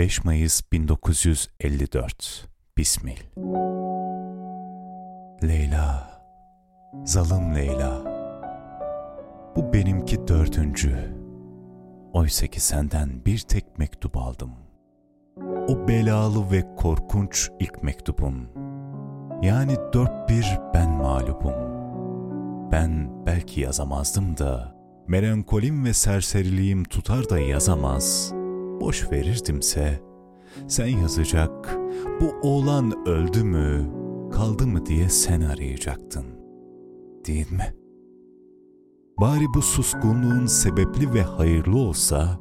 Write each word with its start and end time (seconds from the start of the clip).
5 0.00 0.24
Mayıs 0.24 0.62
1954 0.72 2.48
Bismil. 2.78 3.16
Leyla, 5.42 6.10
zalım 7.04 7.54
Leyla. 7.54 8.04
Bu 9.56 9.72
benimki 9.72 10.28
dördüncü. 10.28 11.16
Oysa 12.12 12.46
ki 12.46 12.60
senden 12.60 13.24
bir 13.24 13.38
tek 13.38 13.78
mektup 13.78 14.16
aldım. 14.16 14.50
O 15.68 15.88
belalı 15.88 16.50
ve 16.50 16.74
korkunç 16.76 17.50
ilk 17.60 17.82
mektubun. 17.82 18.48
Yani 19.42 19.76
dört 19.92 20.28
bir 20.28 20.58
ben 20.74 20.90
mağlubum. 20.90 21.54
Ben 22.72 23.10
belki 23.26 23.60
yazamazdım 23.60 24.36
da 24.36 24.74
Melankolim 25.08 25.84
ve 25.84 25.92
serseriliğim 25.92 26.84
tutar 26.84 27.28
da 27.28 27.38
yazamaz 27.38 28.39
boş 28.80 29.12
verirdimse, 29.12 30.00
sen 30.68 30.86
yazacak, 30.86 31.78
bu 32.20 32.48
oğlan 32.48 33.08
öldü 33.08 33.44
mü, 33.44 33.90
kaldı 34.32 34.66
mı 34.66 34.86
diye 34.86 35.08
sen 35.08 35.40
arayacaktın. 35.40 36.26
Değil 37.26 37.52
mi? 37.52 37.74
Bari 39.20 39.44
bu 39.54 39.62
suskunluğun 39.62 40.46
sebepli 40.46 41.14
ve 41.14 41.22
hayırlı 41.22 41.78
olsa 41.78 42.40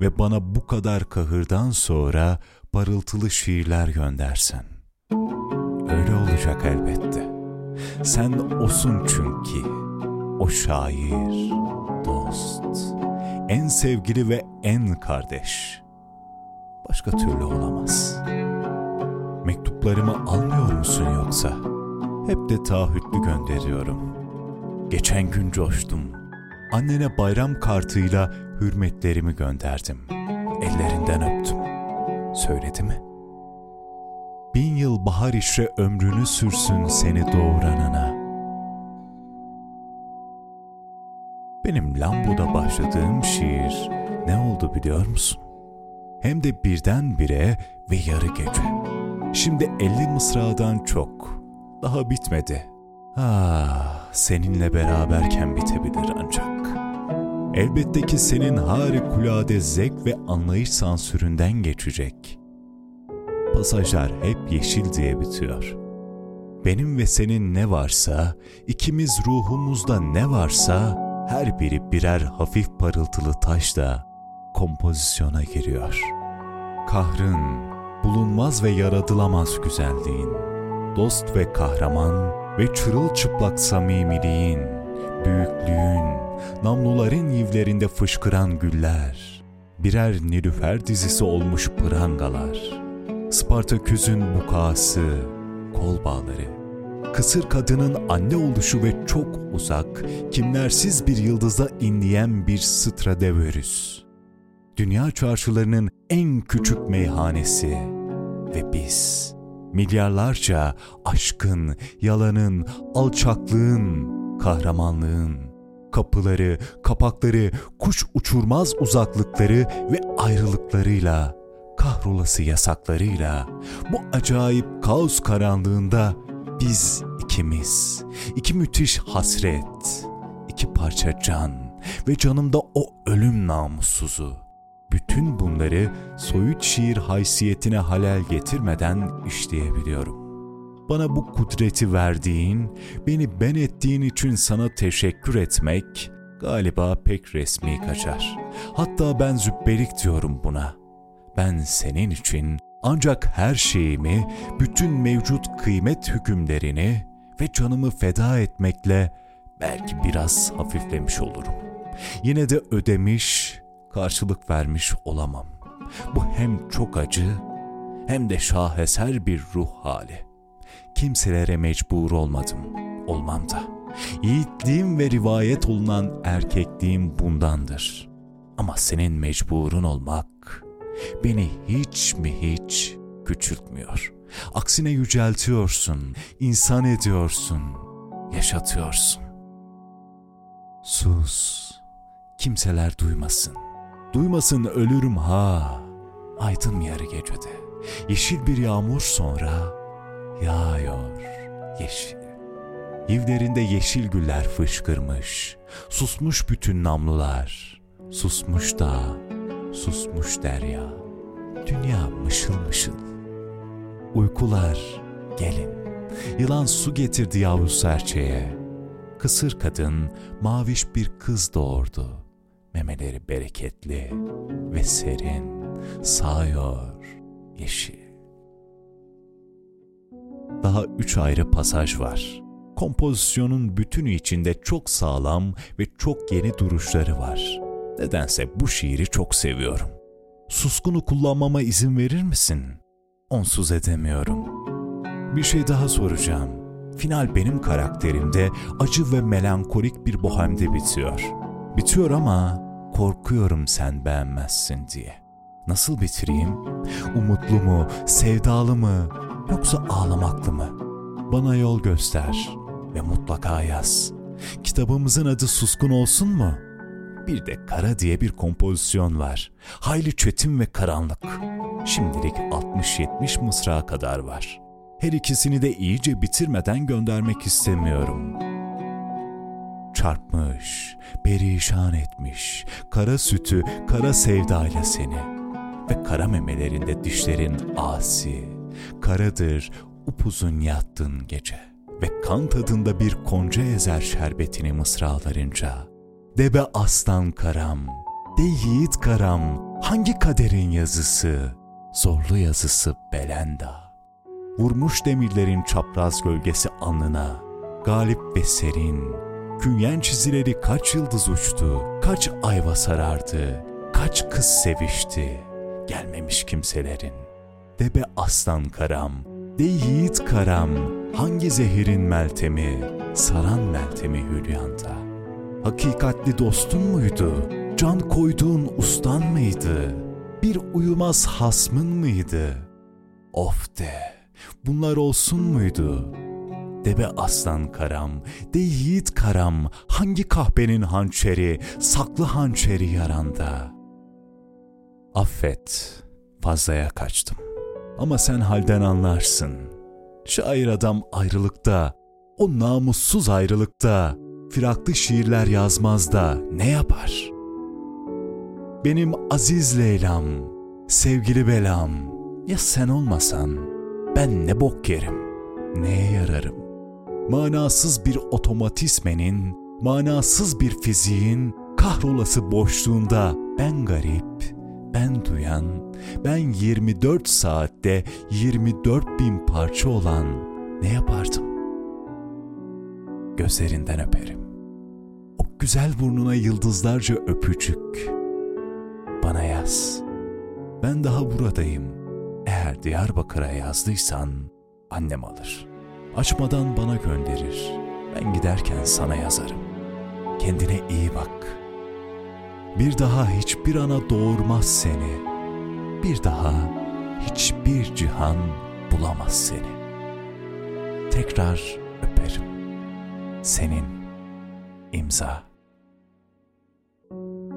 ve 0.00 0.18
bana 0.18 0.54
bu 0.54 0.66
kadar 0.66 1.08
kahırdan 1.08 1.70
sonra 1.70 2.38
parıltılı 2.72 3.30
şiirler 3.30 3.88
göndersen. 3.88 4.64
Öyle 5.88 6.14
olacak 6.14 6.64
elbette. 6.64 7.36
Sen 8.04 8.32
osun 8.32 9.06
çünkü, 9.06 9.68
o 10.38 10.48
şair, 10.48 11.50
dost, 12.04 12.64
en 13.48 13.68
sevgili 13.68 14.28
ve 14.28 14.44
en 14.62 14.94
kardeş. 14.94 15.82
Başka 16.88 17.10
türlü 17.10 17.44
olamaz. 17.44 18.16
Mektuplarımı 19.44 20.12
almıyor 20.26 20.72
musun 20.72 21.06
yoksa? 21.14 21.50
Hep 22.26 22.48
de 22.48 22.62
taahhütlü 22.62 23.22
gönderiyorum. 23.22 24.16
Geçen 24.90 25.30
gün 25.30 25.50
coştum. 25.50 26.00
Annene 26.72 27.18
bayram 27.18 27.60
kartıyla 27.60 28.32
hürmetlerimi 28.60 29.36
gönderdim. 29.36 29.98
Ellerinden 30.62 31.22
öptüm. 31.22 31.56
Söyledi 32.34 32.82
mi? 32.82 33.02
Bin 34.54 34.76
yıl 34.76 35.06
bahar 35.06 35.32
işre 35.32 35.68
ömrünü 35.76 36.26
sürsün 36.26 36.84
seni 36.84 37.32
doğuranına.'' 37.32 38.15
Benim 41.66 42.00
Lambo'da 42.00 42.54
başladığım 42.54 43.24
şiir 43.24 43.90
ne 44.26 44.36
oldu 44.36 44.74
biliyor 44.74 45.06
musun? 45.06 45.42
Hem 46.20 46.42
de 46.42 46.64
birdenbire 46.64 47.56
ve 47.90 47.96
yarı 47.96 48.26
gece. 48.26 48.62
Şimdi 49.32 49.70
elli 49.80 50.08
mısradan 50.08 50.84
çok. 50.84 51.42
Daha 51.82 52.10
bitmedi. 52.10 52.66
Ah, 53.16 54.08
seninle 54.12 54.74
beraberken 54.74 55.56
bitebilir 55.56 56.12
ancak. 56.16 56.66
Elbette 57.54 58.00
ki 58.00 58.18
senin 58.18 58.56
harikulade 58.56 59.60
zevk 59.60 60.06
ve 60.06 60.14
anlayış 60.28 60.72
sansüründen 60.72 61.52
geçecek. 61.52 62.38
Pasajlar 63.54 64.12
hep 64.22 64.52
yeşil 64.52 64.92
diye 64.92 65.20
bitiyor. 65.20 65.76
Benim 66.64 66.98
ve 66.98 67.06
senin 67.06 67.54
ne 67.54 67.70
varsa, 67.70 68.34
ikimiz 68.66 69.20
ruhumuzda 69.26 70.00
ne 70.00 70.30
varsa, 70.30 71.05
her 71.28 71.58
biri 71.60 71.92
birer 71.92 72.20
hafif 72.20 72.78
parıltılı 72.78 73.32
taşla 73.32 74.06
kompozisyona 74.54 75.42
giriyor. 75.42 76.00
Kahrın, 76.88 77.40
bulunmaz 78.04 78.62
ve 78.62 78.70
yaradılamaz 78.70 79.60
güzelliğin, 79.60 80.30
dost 80.96 81.36
ve 81.36 81.52
kahraman 81.52 82.32
ve 82.58 82.74
çırılçıplak 82.74 83.60
samimiliğin, 83.60 84.60
büyüklüğün, 85.24 86.06
namluların 86.62 87.30
yivlerinde 87.30 87.88
fışkıran 87.88 88.58
güller, 88.58 89.42
birer 89.78 90.14
nilüfer 90.14 90.86
dizisi 90.86 91.24
olmuş 91.24 91.68
prangalar, 91.68 92.86
Spartaküs'ün 93.30 94.24
bukası, 94.34 95.06
kol 95.74 96.04
bağları, 96.04 96.65
kısır 97.14 97.48
kadının 97.48 98.08
anne 98.08 98.36
oluşu 98.36 98.82
ve 98.82 99.06
çok 99.06 99.26
uzak, 99.52 100.04
kimlersiz 100.30 101.06
bir 101.06 101.16
yıldıza 101.16 101.68
inleyen 101.80 102.46
bir 102.46 102.58
Stradivarius. 102.58 104.04
Dünya 104.76 105.10
çarşılarının 105.10 105.90
en 106.10 106.40
küçük 106.40 106.88
meyhanesi 106.88 107.78
ve 108.54 108.72
biz 108.72 109.32
milyarlarca 109.72 110.74
aşkın, 111.04 111.76
yalanın, 112.00 112.66
alçaklığın, 112.94 114.08
kahramanlığın, 114.38 115.36
kapıları, 115.92 116.58
kapakları, 116.82 117.50
kuş 117.78 118.06
uçurmaz 118.14 118.74
uzaklıkları 118.80 119.66
ve 119.92 120.00
ayrılıklarıyla, 120.18 121.36
kahrolası 121.76 122.42
yasaklarıyla, 122.42 123.46
bu 123.92 124.00
acayip 124.12 124.66
kaos 124.82 125.20
karanlığında 125.20 126.14
biz 126.60 127.02
ikimiz, 127.24 128.04
iki 128.36 128.54
müthiş 128.54 128.98
hasret, 128.98 130.06
iki 130.48 130.72
parça 130.72 131.20
can 131.20 131.52
ve 132.08 132.16
canımda 132.16 132.58
o 132.74 132.94
ölüm 133.06 133.46
namussuzu. 133.46 134.36
Bütün 134.92 135.38
bunları 135.38 135.92
soyut 136.18 136.62
şiir 136.62 136.96
haysiyetine 136.96 137.78
halel 137.78 138.22
getirmeden 138.30 139.10
işleyebiliyorum. 139.26 140.26
Bana 140.88 141.16
bu 141.16 141.26
kudreti 141.26 141.92
verdiğin, 141.92 142.78
beni 143.06 143.40
ben 143.40 143.54
ettiğin 143.54 144.02
için 144.02 144.34
sana 144.34 144.68
teşekkür 144.74 145.34
etmek 145.34 146.10
galiba 146.40 147.02
pek 147.04 147.34
resmi 147.34 147.80
kaçar. 147.86 148.36
Hatta 148.74 149.20
ben 149.20 149.36
zübbelik 149.36 149.88
diyorum 150.04 150.40
buna. 150.44 150.76
Ben 151.36 151.58
senin 151.58 152.10
için 152.10 152.58
ancak 152.86 153.26
her 153.38 153.54
şeyimi, 153.54 154.28
bütün 154.60 154.90
mevcut 154.90 155.46
kıymet 155.56 156.08
hükümlerini 156.08 157.06
ve 157.40 157.52
canımı 157.52 157.90
feda 157.90 158.38
etmekle 158.38 159.12
belki 159.60 159.96
biraz 160.04 160.52
hafiflemiş 160.56 161.20
olurum. 161.20 161.54
Yine 162.22 162.48
de 162.48 162.60
ödemiş, 162.70 163.58
karşılık 163.92 164.50
vermiş 164.50 164.94
olamam. 165.04 165.46
Bu 166.14 166.24
hem 166.24 166.68
çok 166.68 166.96
acı 166.96 167.26
hem 168.06 168.30
de 168.30 168.38
şaheser 168.38 169.26
bir 169.26 169.42
ruh 169.54 169.68
hali. 169.82 170.26
Kimselere 170.94 171.56
mecbur 171.56 172.10
olmadım, 172.10 172.58
olmam 173.06 173.48
da. 173.48 173.62
Yiğitliğim 174.22 174.98
ve 174.98 175.10
rivayet 175.10 175.66
olunan 175.68 176.10
erkekliğim 176.24 177.18
bundandır. 177.18 178.08
Ama 178.58 178.76
senin 178.76 179.12
mecburun 179.12 179.82
olmak 179.82 180.35
beni 181.24 181.50
hiç 181.68 182.14
mi 182.14 182.34
hiç 182.42 182.96
küçültmüyor. 183.26 184.12
Aksine 184.54 184.90
yüceltiyorsun, 184.90 186.14
insan 186.40 186.84
ediyorsun, 186.84 187.62
yaşatıyorsun. 188.34 189.22
Sus, 190.82 191.70
kimseler 192.38 192.98
duymasın. 192.98 193.54
Duymasın 194.12 194.64
ölürüm 194.64 195.16
ha. 195.16 195.80
Aydın 196.38 196.80
yarı 196.80 197.04
gecede. 197.04 197.60
Yeşil 198.08 198.46
bir 198.46 198.56
yağmur 198.56 199.00
sonra 199.00 199.74
yağıyor 200.42 201.16
yeşil. 201.80 202.16
Yivlerinde 203.08 203.60
yeşil 203.60 204.08
güller 204.08 204.48
fışkırmış. 204.48 205.56
Susmuş 205.88 206.48
bütün 206.50 206.84
namlular. 206.84 207.80
Susmuş 208.10 208.78
da, 208.78 209.00
susmuş 209.76 210.42
derya. 210.42 210.82
Dünya 211.66 212.10
mışıl 212.10 212.54
mışıl. 212.66 212.92
Uykular 214.14 215.02
gelin. 215.38 215.70
Yılan 216.38 216.64
su 216.64 216.94
getirdi 216.94 217.38
yavru 217.38 217.68
serçeye. 217.68 218.56
Kısır 219.18 219.58
kadın 219.58 220.10
maviş 220.40 220.94
bir 220.94 221.12
kız 221.18 221.54
doğurdu. 221.54 222.26
Memeleri 222.74 223.28
bereketli 223.28 224.10
ve 224.72 224.84
serin. 224.84 225.62
Sağıyor 226.02 226.80
yeşil. 227.58 228.06
Daha 230.62 230.84
üç 230.84 231.18
ayrı 231.18 231.50
pasaj 231.50 232.00
var. 232.00 232.42
Kompozisyonun 232.76 233.76
bütünü 233.76 234.10
içinde 234.10 234.54
çok 234.54 234.90
sağlam 234.90 235.54
ve 235.78 235.86
çok 235.98 236.32
yeni 236.32 236.58
duruşları 236.58 237.18
var. 237.18 237.65
Nedense 237.98 238.60
bu 238.60 238.68
şiiri 238.68 239.06
çok 239.06 239.34
seviyorum. 239.34 239.88
Suskunu 240.48 241.04
kullanmama 241.04 241.62
izin 241.62 241.96
verir 241.96 242.22
misin? 242.22 242.62
Onsuz 243.30 243.72
edemiyorum. 243.72 244.46
Bir 245.36 245.42
şey 245.42 245.66
daha 245.66 245.88
soracağım. 245.88 246.50
Final 246.96 247.34
benim 247.34 247.60
karakterimde 247.60 248.48
acı 248.80 249.12
ve 249.12 249.20
melankolik 249.20 250.06
bir 250.06 250.22
bohemde 250.22 250.72
bitiyor. 250.72 251.22
Bitiyor 251.76 252.10
ama 252.10 252.62
korkuyorum 252.94 253.66
sen 253.66 254.04
beğenmezsin 254.04 254.88
diye. 254.94 255.14
Nasıl 255.66 256.00
bitireyim? 256.00 256.56
Umutlu 257.16 257.54
mu, 257.54 257.88
sevdalı 258.06 258.76
mı, 258.76 259.08
yoksa 259.50 259.84
ağlamaklı 259.88 260.52
mı? 260.52 260.68
Bana 261.32 261.56
yol 261.56 261.82
göster 261.82 262.48
ve 262.94 263.00
mutlaka 263.00 263.62
yaz. 263.62 264.12
Kitabımızın 264.64 265.26
adı 265.26 265.46
Suskun 265.46 265.90
olsun 265.90 266.28
mu? 266.28 266.54
Bir 267.26 267.46
de 267.46 267.66
Kara 267.66 267.98
diye 267.98 268.20
bir 268.20 268.30
kompozisyon 268.30 269.18
var. 269.18 269.52
Hayli 269.80 270.16
çetin 270.16 270.60
ve 270.60 270.66
karanlık. 270.66 271.18
Şimdilik 271.84 272.36
60-70 272.36 273.44
mısra 273.44 273.86
kadar 273.86 274.18
var. 274.18 274.60
Her 275.00 275.12
ikisini 275.12 275.62
de 275.62 275.72
iyice 275.72 276.22
bitirmeden 276.22 276.86
göndermek 276.86 277.42
istemiyorum. 277.42 278.36
Çarpmış, 279.94 280.96
perişan 281.24 281.94
etmiş, 281.94 282.64
kara 282.90 283.18
sütü, 283.18 283.62
kara 283.88 284.12
sevdayla 284.12 284.84
seni. 284.84 285.18
Ve 285.90 286.02
kara 286.02 286.28
memelerinde 286.28 287.04
dişlerin 287.04 287.56
asi, 287.76 288.48
karadır 289.00 289.70
upuzun 290.06 290.60
yattın 290.60 291.26
gece. 291.26 291.60
Ve 292.02 292.20
kan 292.20 292.48
tadında 292.48 293.00
bir 293.00 293.16
konca 293.24 293.62
ezer 293.62 294.00
şerbetini 294.00 294.72
mısralarınca. 294.72 295.95
De 296.38 296.54
be 296.54 296.60
aslan 296.74 297.30
karam, 297.30 297.78
de 298.38 298.42
yiğit 298.42 299.00
karam, 299.00 299.40
hangi 299.82 300.18
kaderin 300.18 300.70
yazısı? 300.70 301.52
Zorlu 301.92 302.36
yazısı 302.36 302.94
Belenda. 303.12 303.92
Vurmuş 304.58 305.04
demirlerin 305.04 305.62
çapraz 305.62 306.22
gölgesi 306.22 306.68
alnına, 306.80 307.40
galip 307.84 308.18
ve 308.36 308.44
serin. 308.44 309.14
Künyen 309.60 310.00
çizileri 310.00 310.60
kaç 310.60 310.94
yıldız 310.94 311.28
uçtu, 311.28 311.82
kaç 312.02 312.30
ayva 312.42 312.74
sarardı, 312.74 313.64
kaç 313.92 314.30
kız 314.30 314.46
sevişti, 314.46 315.40
gelmemiş 315.88 316.44
kimselerin. 316.44 317.14
De 317.78 317.94
be 317.94 318.02
aslan 318.16 318.64
karam, 318.64 319.12
de 319.58 319.64
yiğit 319.64 320.24
karam, 320.24 320.70
hangi 321.14 321.50
zehirin 321.50 322.00
meltemi, 322.00 322.80
saran 323.14 323.60
meltemi 323.60 324.18
hülyanda. 324.18 325.05
Hakikatli 325.66 326.38
dostun 326.38 326.82
muydu, 326.82 327.48
can 327.76 327.98
koyduğun 328.00 328.70
ustan 328.78 329.26
mıydı, 329.26 329.94
bir 330.42 330.58
uyumaz 330.74 331.26
hasmın 331.26 331.86
mıydı? 331.86 332.68
Of 333.32 333.78
de, 333.78 333.90
bunlar 334.66 334.96
olsun 334.96 335.40
muydu? 335.40 336.12
Debe 336.84 337.06
aslan 337.06 337.72
karam, 337.72 338.10
de 338.54 338.58
yiğit 338.58 339.14
karam, 339.14 339.70
hangi 339.88 340.28
kahpenin 340.28 340.82
hançeri, 340.82 341.60
saklı 341.78 342.24
hançeri 342.24 342.92
yaranda? 342.92 343.72
Affet, 345.14 345.94
fazlaya 346.42 346.88
kaçtım. 346.88 347.36
Ama 347.98 348.18
sen 348.18 348.40
halden 348.40 348.80
anlarsın. 348.80 349.56
Şair 350.24 350.66
adam 350.66 351.02
ayrılıkta, 351.12 351.94
o 352.38 352.58
namussuz 352.58 353.28
ayrılıkta, 353.28 354.16
firaklı 354.50 354.94
şiirler 354.94 355.46
yazmaz 355.46 356.12
da 356.12 356.38
ne 356.52 356.70
yapar? 356.70 357.32
Benim 358.84 359.12
aziz 359.30 359.78
Leyla'm, 359.78 360.24
sevgili 360.88 361.46
belam, 361.46 361.90
ya 362.46 362.58
sen 362.58 362.88
olmasan 362.88 363.58
ben 364.16 364.46
ne 364.46 364.60
bok 364.60 364.88
yerim, 364.88 365.14
neye 365.76 366.12
yararım? 366.12 366.56
Manasız 367.30 368.06
bir 368.06 368.16
otomatismenin, 368.16 369.56
manasız 369.82 370.60
bir 370.60 370.80
fiziğin 370.80 371.54
kahrolası 371.76 372.52
boşluğunda 372.52 373.34
ben 373.58 373.84
garip, 373.84 374.56
ben 374.94 375.24
duyan, 375.24 375.64
ben 376.24 376.38
24 376.52 377.28
saatte 377.28 378.04
24 378.30 379.06
bin 379.18 379.46
parça 379.46 379.88
olan 379.88 380.26
ne 380.82 380.88
yapardım? 380.88 381.55
Gözlerinden 383.36 384.00
öperim. 384.00 384.38
O 385.38 385.44
güzel 385.58 385.92
burnuna 386.00 386.34
yıldızlarca 386.34 387.14
öpücük. 387.14 388.10
Bana 389.22 389.42
yaz. 389.42 390.02
Ben 390.82 391.04
daha 391.04 391.30
buradayım. 391.30 391.84
Eğer 392.46 392.82
Diyarbakır'a 392.82 393.52
yazdıysan 393.52 394.30
annem 394.90 395.24
alır. 395.24 395.68
Açmadan 396.16 396.76
bana 396.76 396.96
gönderir. 396.96 397.72
Ben 398.14 398.32
giderken 398.32 398.84
sana 398.84 399.16
yazarım. 399.16 399.58
Kendine 400.38 400.80
iyi 400.90 401.14
bak.'' 401.14 401.66
bir 402.78 402.98
daha 402.98 403.30
hiçbir 403.30 403.74
ana 403.74 404.10
doğurmaz 404.10 404.66
seni. 404.66 405.12
Bir 406.02 406.24
daha 406.24 406.52
hiçbir 407.20 407.94
cihan 407.94 408.36
bulamaz 408.90 409.46
seni. 409.46 409.76
Tekrar 411.10 411.76
öperim. 412.02 412.55
Senin 413.46 413.84
imza. 414.92 415.42
Müzik 417.10 417.56